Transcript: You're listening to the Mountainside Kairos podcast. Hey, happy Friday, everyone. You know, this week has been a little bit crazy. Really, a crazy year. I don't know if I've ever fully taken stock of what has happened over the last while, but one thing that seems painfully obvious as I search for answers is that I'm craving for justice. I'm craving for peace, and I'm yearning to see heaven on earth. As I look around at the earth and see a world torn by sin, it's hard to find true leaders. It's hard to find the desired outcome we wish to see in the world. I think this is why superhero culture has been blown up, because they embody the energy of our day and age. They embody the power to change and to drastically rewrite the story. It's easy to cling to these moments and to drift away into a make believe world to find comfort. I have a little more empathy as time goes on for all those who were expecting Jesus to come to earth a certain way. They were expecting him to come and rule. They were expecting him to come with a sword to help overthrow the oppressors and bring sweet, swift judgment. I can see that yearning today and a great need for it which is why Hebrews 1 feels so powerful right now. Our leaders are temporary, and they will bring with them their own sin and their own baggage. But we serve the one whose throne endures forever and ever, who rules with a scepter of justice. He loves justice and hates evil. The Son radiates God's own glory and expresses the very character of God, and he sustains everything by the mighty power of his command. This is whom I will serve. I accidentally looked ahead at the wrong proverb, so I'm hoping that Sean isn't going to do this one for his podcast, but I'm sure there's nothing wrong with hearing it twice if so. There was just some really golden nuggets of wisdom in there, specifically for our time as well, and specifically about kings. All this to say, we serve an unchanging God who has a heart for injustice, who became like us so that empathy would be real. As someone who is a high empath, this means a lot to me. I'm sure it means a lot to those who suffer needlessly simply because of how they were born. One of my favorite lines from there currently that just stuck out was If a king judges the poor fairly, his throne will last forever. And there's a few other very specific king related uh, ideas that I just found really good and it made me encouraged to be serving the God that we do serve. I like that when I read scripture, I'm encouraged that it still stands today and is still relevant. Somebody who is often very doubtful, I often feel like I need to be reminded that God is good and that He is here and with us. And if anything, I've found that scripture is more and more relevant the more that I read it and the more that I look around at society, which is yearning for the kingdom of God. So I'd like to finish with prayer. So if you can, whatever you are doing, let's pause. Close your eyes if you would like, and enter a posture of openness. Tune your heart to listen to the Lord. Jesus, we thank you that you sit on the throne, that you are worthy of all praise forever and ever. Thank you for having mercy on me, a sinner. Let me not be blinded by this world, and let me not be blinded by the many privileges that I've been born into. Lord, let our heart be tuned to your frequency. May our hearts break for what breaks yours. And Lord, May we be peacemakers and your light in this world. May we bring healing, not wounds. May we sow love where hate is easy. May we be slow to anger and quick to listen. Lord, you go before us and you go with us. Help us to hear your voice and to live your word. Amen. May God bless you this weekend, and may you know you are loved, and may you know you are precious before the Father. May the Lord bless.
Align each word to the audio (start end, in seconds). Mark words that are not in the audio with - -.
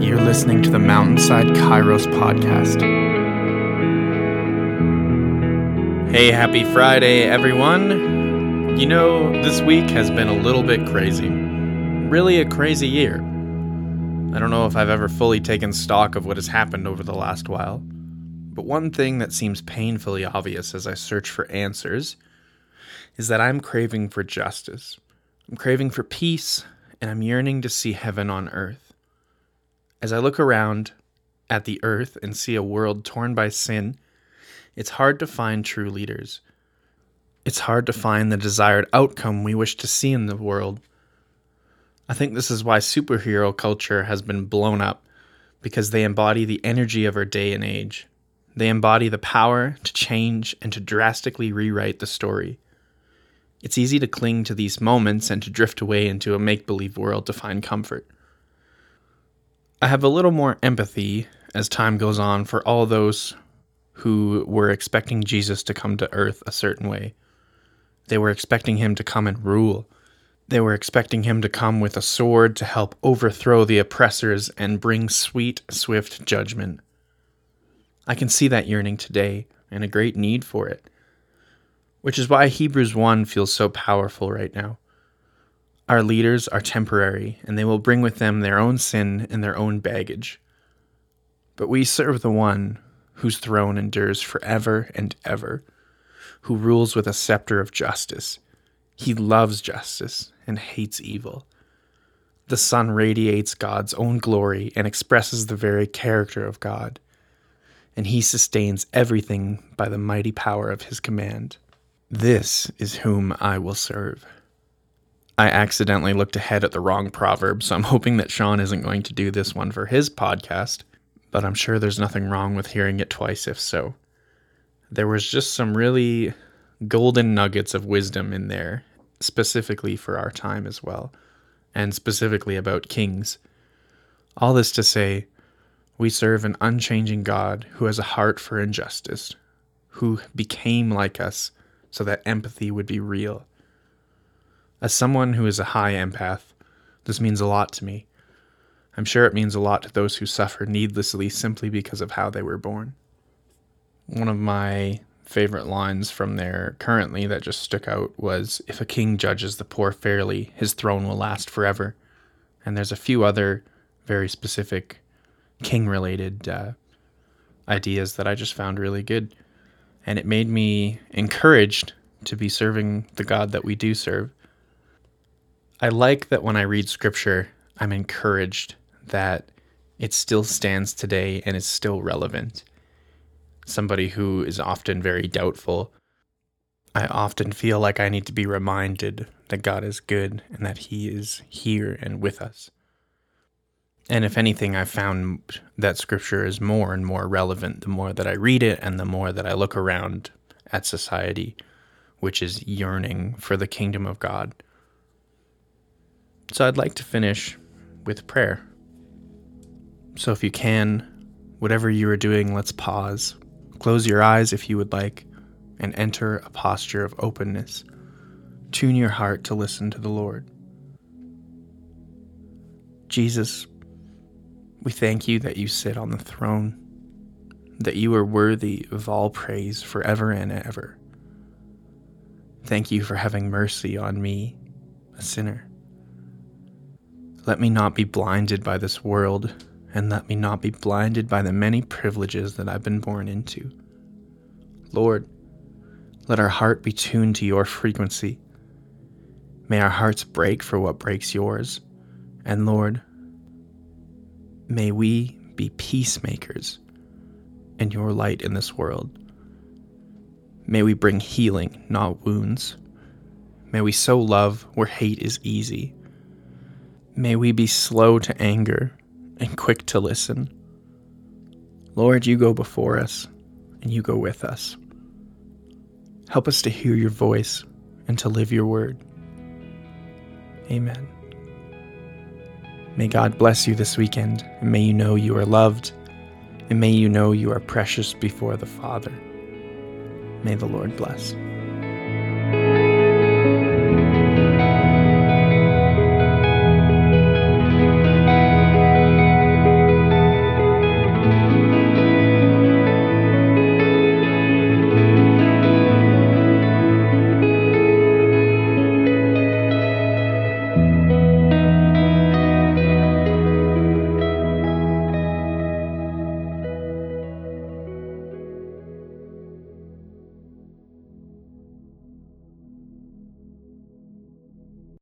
You're 0.00 0.20
listening 0.20 0.62
to 0.62 0.68
the 0.68 0.78
Mountainside 0.78 1.46
Kairos 1.56 2.06
podcast. 2.12 2.82
Hey, 6.10 6.30
happy 6.30 6.64
Friday, 6.64 7.22
everyone. 7.22 8.76
You 8.78 8.84
know, 8.84 9.32
this 9.42 9.62
week 9.62 9.88
has 9.90 10.10
been 10.10 10.28
a 10.28 10.36
little 10.36 10.62
bit 10.62 10.86
crazy. 10.86 11.30
Really, 11.30 12.40
a 12.40 12.48
crazy 12.48 12.86
year. 12.86 13.16
I 13.16 14.38
don't 14.38 14.50
know 14.50 14.66
if 14.66 14.76
I've 14.76 14.90
ever 14.90 15.08
fully 15.08 15.40
taken 15.40 15.72
stock 15.72 16.14
of 16.14 16.26
what 16.26 16.36
has 16.36 16.46
happened 16.46 16.86
over 16.86 17.02
the 17.02 17.14
last 17.14 17.48
while, 17.48 17.78
but 17.82 18.66
one 18.66 18.90
thing 18.90 19.16
that 19.18 19.32
seems 19.32 19.62
painfully 19.62 20.26
obvious 20.26 20.74
as 20.74 20.86
I 20.86 20.92
search 20.92 21.30
for 21.30 21.50
answers 21.50 22.16
is 23.16 23.28
that 23.28 23.40
I'm 23.40 23.60
craving 23.60 24.10
for 24.10 24.22
justice. 24.22 25.00
I'm 25.50 25.56
craving 25.56 25.88
for 25.88 26.02
peace, 26.02 26.66
and 27.00 27.10
I'm 27.10 27.22
yearning 27.22 27.62
to 27.62 27.70
see 27.70 27.94
heaven 27.94 28.28
on 28.28 28.50
earth. 28.50 28.85
As 30.06 30.12
I 30.12 30.18
look 30.18 30.38
around 30.38 30.92
at 31.50 31.64
the 31.64 31.80
earth 31.82 32.16
and 32.22 32.36
see 32.36 32.54
a 32.54 32.62
world 32.62 33.04
torn 33.04 33.34
by 33.34 33.48
sin, 33.48 33.98
it's 34.76 34.90
hard 34.90 35.18
to 35.18 35.26
find 35.26 35.64
true 35.64 35.90
leaders. 35.90 36.42
It's 37.44 37.58
hard 37.58 37.86
to 37.86 37.92
find 37.92 38.30
the 38.30 38.36
desired 38.36 38.86
outcome 38.92 39.42
we 39.42 39.56
wish 39.56 39.76
to 39.78 39.88
see 39.88 40.12
in 40.12 40.26
the 40.26 40.36
world. 40.36 40.78
I 42.08 42.14
think 42.14 42.34
this 42.34 42.52
is 42.52 42.62
why 42.62 42.78
superhero 42.78 43.56
culture 43.56 44.04
has 44.04 44.22
been 44.22 44.44
blown 44.44 44.80
up, 44.80 45.04
because 45.60 45.90
they 45.90 46.04
embody 46.04 46.44
the 46.44 46.64
energy 46.64 47.04
of 47.04 47.16
our 47.16 47.24
day 47.24 47.52
and 47.52 47.64
age. 47.64 48.06
They 48.54 48.68
embody 48.68 49.08
the 49.08 49.18
power 49.18 49.76
to 49.82 49.92
change 49.92 50.54
and 50.62 50.72
to 50.72 50.78
drastically 50.78 51.50
rewrite 51.50 51.98
the 51.98 52.06
story. 52.06 52.60
It's 53.60 53.76
easy 53.76 53.98
to 53.98 54.06
cling 54.06 54.44
to 54.44 54.54
these 54.54 54.80
moments 54.80 55.30
and 55.30 55.42
to 55.42 55.50
drift 55.50 55.80
away 55.80 56.06
into 56.06 56.36
a 56.36 56.38
make 56.38 56.64
believe 56.64 56.96
world 56.96 57.26
to 57.26 57.32
find 57.32 57.60
comfort. 57.60 58.06
I 59.86 59.88
have 59.88 60.02
a 60.02 60.08
little 60.08 60.32
more 60.32 60.58
empathy 60.64 61.28
as 61.54 61.68
time 61.68 61.96
goes 61.96 62.18
on 62.18 62.44
for 62.44 62.60
all 62.66 62.86
those 62.86 63.36
who 63.92 64.44
were 64.48 64.68
expecting 64.68 65.22
Jesus 65.22 65.62
to 65.62 65.74
come 65.74 65.96
to 65.98 66.12
earth 66.12 66.42
a 66.44 66.50
certain 66.50 66.88
way. 66.88 67.14
They 68.08 68.18
were 68.18 68.30
expecting 68.30 68.78
him 68.78 68.96
to 68.96 69.04
come 69.04 69.28
and 69.28 69.44
rule. 69.44 69.88
They 70.48 70.58
were 70.58 70.74
expecting 70.74 71.22
him 71.22 71.40
to 71.40 71.48
come 71.48 71.78
with 71.78 71.96
a 71.96 72.02
sword 72.02 72.56
to 72.56 72.64
help 72.64 72.96
overthrow 73.04 73.64
the 73.64 73.78
oppressors 73.78 74.48
and 74.58 74.80
bring 74.80 75.08
sweet, 75.08 75.62
swift 75.70 76.26
judgment. 76.26 76.80
I 78.08 78.16
can 78.16 78.28
see 78.28 78.48
that 78.48 78.66
yearning 78.66 78.96
today 78.96 79.46
and 79.70 79.84
a 79.84 79.86
great 79.86 80.16
need 80.16 80.44
for 80.44 80.66
it 80.66 80.84
which 82.06 82.20
is 82.20 82.28
why 82.28 82.46
Hebrews 82.46 82.94
1 82.94 83.24
feels 83.24 83.52
so 83.52 83.68
powerful 83.68 84.30
right 84.30 84.54
now. 84.54 84.78
Our 85.88 86.02
leaders 86.02 86.48
are 86.48 86.60
temporary, 86.60 87.38
and 87.44 87.56
they 87.56 87.64
will 87.64 87.78
bring 87.78 88.00
with 88.00 88.16
them 88.16 88.40
their 88.40 88.58
own 88.58 88.76
sin 88.76 89.28
and 89.30 89.42
their 89.42 89.56
own 89.56 89.78
baggage. 89.78 90.40
But 91.54 91.68
we 91.68 91.84
serve 91.84 92.22
the 92.22 92.30
one 92.30 92.78
whose 93.14 93.38
throne 93.38 93.78
endures 93.78 94.20
forever 94.20 94.90
and 94.94 95.14
ever, 95.24 95.62
who 96.42 96.56
rules 96.56 96.96
with 96.96 97.06
a 97.06 97.12
scepter 97.12 97.60
of 97.60 97.70
justice. 97.70 98.40
He 98.96 99.14
loves 99.14 99.60
justice 99.60 100.32
and 100.46 100.58
hates 100.58 101.00
evil. 101.00 101.46
The 102.48 102.56
Son 102.56 102.90
radiates 102.90 103.54
God's 103.54 103.94
own 103.94 104.18
glory 104.18 104.72
and 104.74 104.86
expresses 104.86 105.46
the 105.46 105.56
very 105.56 105.86
character 105.86 106.44
of 106.44 106.60
God, 106.60 106.98
and 107.96 108.08
he 108.08 108.20
sustains 108.20 108.86
everything 108.92 109.62
by 109.76 109.88
the 109.88 109.98
mighty 109.98 110.32
power 110.32 110.70
of 110.70 110.82
his 110.82 110.98
command. 110.98 111.58
This 112.10 112.70
is 112.78 112.96
whom 112.96 113.34
I 113.40 113.58
will 113.58 113.74
serve. 113.74 114.24
I 115.38 115.48
accidentally 115.48 116.14
looked 116.14 116.36
ahead 116.36 116.64
at 116.64 116.72
the 116.72 116.80
wrong 116.80 117.10
proverb, 117.10 117.62
so 117.62 117.74
I'm 117.74 117.82
hoping 117.82 118.16
that 118.16 118.30
Sean 118.30 118.58
isn't 118.58 118.80
going 118.80 119.02
to 119.02 119.12
do 119.12 119.30
this 119.30 119.54
one 119.54 119.70
for 119.70 119.84
his 119.84 120.08
podcast, 120.08 120.82
but 121.30 121.44
I'm 121.44 121.54
sure 121.54 121.78
there's 121.78 121.98
nothing 121.98 122.30
wrong 122.30 122.54
with 122.54 122.68
hearing 122.68 123.00
it 123.00 123.10
twice 123.10 123.46
if 123.46 123.60
so. 123.60 123.94
There 124.90 125.06
was 125.06 125.30
just 125.30 125.52
some 125.52 125.76
really 125.76 126.32
golden 126.88 127.34
nuggets 127.34 127.74
of 127.74 127.84
wisdom 127.84 128.32
in 128.32 128.48
there, 128.48 128.84
specifically 129.20 129.94
for 129.94 130.18
our 130.18 130.30
time 130.30 130.66
as 130.66 130.82
well, 130.82 131.12
and 131.74 131.94
specifically 131.94 132.56
about 132.56 132.88
kings. 132.88 133.36
All 134.38 134.54
this 134.54 134.72
to 134.72 134.82
say, 134.82 135.26
we 135.98 136.08
serve 136.08 136.46
an 136.46 136.56
unchanging 136.62 137.24
God 137.24 137.66
who 137.72 137.84
has 137.84 137.98
a 137.98 138.02
heart 138.02 138.40
for 138.40 138.58
injustice, 138.58 139.34
who 139.88 140.20
became 140.34 140.90
like 140.90 141.20
us 141.20 141.50
so 141.90 142.04
that 142.04 142.22
empathy 142.24 142.70
would 142.70 142.86
be 142.86 143.00
real. 143.00 143.46
As 144.80 144.92
someone 144.92 145.34
who 145.34 145.46
is 145.46 145.58
a 145.58 145.64
high 145.64 145.92
empath, 145.92 146.42
this 147.04 147.20
means 147.20 147.40
a 147.40 147.46
lot 147.46 147.72
to 147.72 147.84
me. 147.84 148.06
I'm 148.96 149.04
sure 149.04 149.26
it 149.26 149.34
means 149.34 149.54
a 149.54 149.60
lot 149.60 149.82
to 149.82 149.92
those 149.92 150.16
who 150.16 150.26
suffer 150.26 150.66
needlessly 150.66 151.28
simply 151.28 151.68
because 151.68 152.00
of 152.00 152.12
how 152.12 152.30
they 152.30 152.42
were 152.42 152.58
born. 152.58 152.94
One 154.06 154.28
of 154.28 154.38
my 154.38 155.00
favorite 155.24 155.66
lines 155.66 156.10
from 156.10 156.36
there 156.36 156.76
currently 156.78 157.26
that 157.26 157.42
just 157.42 157.60
stuck 157.60 157.88
out 157.88 158.12
was 158.16 158.62
If 158.68 158.80
a 158.80 158.86
king 158.86 159.16
judges 159.16 159.56
the 159.56 159.64
poor 159.64 159.92
fairly, 159.92 160.52
his 160.54 160.72
throne 160.72 161.06
will 161.06 161.16
last 161.16 161.50
forever. 161.50 161.96
And 162.64 162.76
there's 162.76 162.92
a 162.92 162.96
few 162.96 163.24
other 163.24 163.64
very 164.06 164.28
specific 164.28 165.00
king 165.62 165.88
related 165.88 166.48
uh, 166.48 166.72
ideas 167.68 168.16
that 168.16 168.26
I 168.26 168.34
just 168.34 168.54
found 168.54 168.78
really 168.78 169.02
good 169.02 169.34
and 170.06 170.18
it 170.18 170.24
made 170.24 170.48
me 170.48 171.00
encouraged 171.10 171.92
to 172.24 172.36
be 172.36 172.48
serving 172.48 173.06
the 173.16 173.24
God 173.24 173.50
that 173.52 173.64
we 173.64 173.74
do 173.74 173.92
serve. 173.92 174.30
I 175.80 175.90
like 175.90 176.30
that 176.30 176.42
when 176.42 176.56
I 176.56 176.62
read 176.62 176.88
scripture, 176.88 177.48
I'm 177.76 177.92
encouraged 177.92 178.76
that 179.08 179.50
it 179.98 180.14
still 180.14 180.42
stands 180.42 180.94
today 180.94 181.42
and 181.44 181.54
is 181.54 181.66
still 181.66 182.00
relevant. 182.00 182.64
Somebody 183.66 184.08
who 184.08 184.42
is 184.42 184.58
often 184.58 185.02
very 185.02 185.28
doubtful, 185.28 185.92
I 186.94 187.06
often 187.06 187.52
feel 187.52 187.78
like 187.78 188.00
I 188.00 188.08
need 188.08 188.24
to 188.26 188.32
be 188.32 188.46
reminded 188.46 189.26
that 189.48 189.58
God 189.58 189.84
is 189.84 190.00
good 190.00 190.42
and 190.50 190.64
that 190.64 190.78
He 190.78 191.08
is 191.08 191.42
here 191.50 191.98
and 192.00 192.22
with 192.22 192.40
us. 192.40 192.70
And 194.08 194.24
if 194.24 194.38
anything, 194.38 194.74
I've 194.74 194.88
found 194.88 195.60
that 195.76 195.98
scripture 195.98 196.46
is 196.46 196.58
more 196.58 196.94
and 196.94 197.04
more 197.04 197.28
relevant 197.28 197.82
the 197.82 197.88
more 197.88 198.14
that 198.14 198.26
I 198.26 198.32
read 198.32 198.62
it 198.62 198.78
and 198.80 198.98
the 198.98 199.04
more 199.04 199.30
that 199.30 199.46
I 199.46 199.52
look 199.52 199.76
around 199.76 200.30
at 200.72 200.86
society, 200.86 201.54
which 202.20 202.40
is 202.40 202.66
yearning 202.66 203.34
for 203.34 203.58
the 203.58 203.66
kingdom 203.66 204.06
of 204.06 204.18
God. 204.18 204.54
So 206.52 206.66
I'd 206.66 206.76
like 206.76 206.94
to 206.94 207.04
finish 207.04 207.58
with 208.04 208.26
prayer. 208.26 208.62
So 210.16 210.32
if 210.32 210.42
you 210.42 210.50
can, 210.50 211.26
whatever 211.58 211.90
you 211.90 212.08
are 212.08 212.16
doing, 212.16 212.54
let's 212.54 212.72
pause. 212.72 213.34
Close 213.78 214.06
your 214.06 214.22
eyes 214.22 214.52
if 214.52 214.70
you 214.70 214.76
would 214.78 214.92
like, 214.92 215.26
and 215.78 215.94
enter 215.98 216.38
a 216.38 216.50
posture 216.50 217.04
of 217.04 217.14
openness. 217.18 217.84
Tune 218.72 218.96
your 218.96 219.10
heart 219.10 219.44
to 219.44 219.54
listen 219.54 219.90
to 219.90 219.98
the 219.98 220.08
Lord. 220.08 220.50
Jesus, 223.08 223.66
we 224.82 224.92
thank 224.92 225.28
you 225.28 225.38
that 225.40 225.56
you 225.56 225.68
sit 225.68 225.96
on 225.96 226.10
the 226.10 226.18
throne, 226.18 226.78
that 227.78 227.96
you 227.96 228.14
are 228.14 228.24
worthy 228.24 228.86
of 228.90 229.08
all 229.08 229.30
praise 229.30 229.82
forever 229.82 230.30
and 230.30 230.52
ever. 230.52 230.96
Thank 232.64 232.90
you 232.90 233.02
for 233.02 233.14
having 233.14 233.50
mercy 233.50 233.96
on 233.96 234.20
me, 234.20 234.56
a 235.16 235.22
sinner. 235.22 235.68
Let 237.46 237.60
me 237.60 237.70
not 237.70 237.94
be 237.94 238.04
blinded 238.04 238.62
by 238.62 238.78
this 238.78 239.02
world, 239.02 239.54
and 239.94 240.10
let 240.10 240.28
me 240.28 240.34
not 240.34 240.60
be 240.60 240.70
blinded 240.70 241.28
by 241.28 241.42
the 241.42 241.52
many 241.52 241.80
privileges 241.80 242.56
that 242.56 242.68
I've 242.68 242.82
been 242.82 243.00
born 243.00 243.28
into. 243.28 243.70
Lord, 244.92 245.28
let 246.28 246.40
our 246.40 246.48
heart 246.48 246.82
be 246.82 246.92
tuned 246.92 247.36
to 247.36 247.46
your 247.46 247.64
frequency. 247.64 248.38
May 249.68 249.80
our 249.80 249.88
hearts 249.88 250.24
break 250.24 250.62
for 250.62 250.78
what 250.78 250.98
breaks 250.98 251.34
yours. 251.34 251.80
And 252.44 252.66
Lord, 252.66 253.00
May 254.68 254.90
we 254.90 255.38
be 255.54 255.70
peacemakers 255.70 256.80
and 257.78 257.94
your 257.94 258.12
light 258.12 258.42
in 258.42 258.54
this 258.54 258.74
world. 258.74 259.16
May 260.66 260.82
we 260.82 260.92
bring 260.94 261.20
healing, 261.20 261.84
not 261.88 262.24
wounds. 262.24 262.76
May 263.70 263.80
we 263.80 263.92
sow 263.92 264.18
love 264.18 264.66
where 264.74 264.88
hate 264.88 265.20
is 265.20 265.38
easy. 265.44 265.94
May 267.18 267.34
we 267.34 267.52
be 267.52 267.66
slow 267.66 268.18
to 268.18 268.42
anger 268.42 268.92
and 269.38 269.56
quick 269.56 269.86
to 269.86 270.00
listen. 270.00 270.52
Lord, 271.94 272.26
you 272.26 272.36
go 272.36 272.52
before 272.52 272.98
us 272.98 273.26
and 273.80 273.90
you 273.90 274.02
go 274.02 274.18
with 274.18 274.44
us. 274.44 274.76
Help 276.28 276.46
us 276.46 276.60
to 276.60 276.70
hear 276.70 276.94
your 276.94 277.08
voice 277.08 277.64
and 278.06 278.18
to 278.18 278.28
live 278.28 278.52
your 278.52 278.66
word. 278.66 278.98
Amen. 280.70 281.08
May 282.96 283.08
God 283.08 283.38
bless 283.38 283.66
you 283.66 283.74
this 283.74 283.96
weekend, 283.96 284.42
and 284.60 284.70
may 284.70 284.80
you 284.80 284.92
know 284.92 285.14
you 285.14 285.36
are 285.36 285.46
loved, 285.46 285.92
and 286.68 286.80
may 286.80 286.90
you 286.90 287.08
know 287.08 287.32
you 287.32 287.50
are 287.50 287.60
precious 287.60 288.12
before 288.12 288.56
the 288.56 288.66
Father. 288.66 289.12
May 290.42 290.54
the 290.54 290.66
Lord 290.66 290.96
bless. 290.96 291.34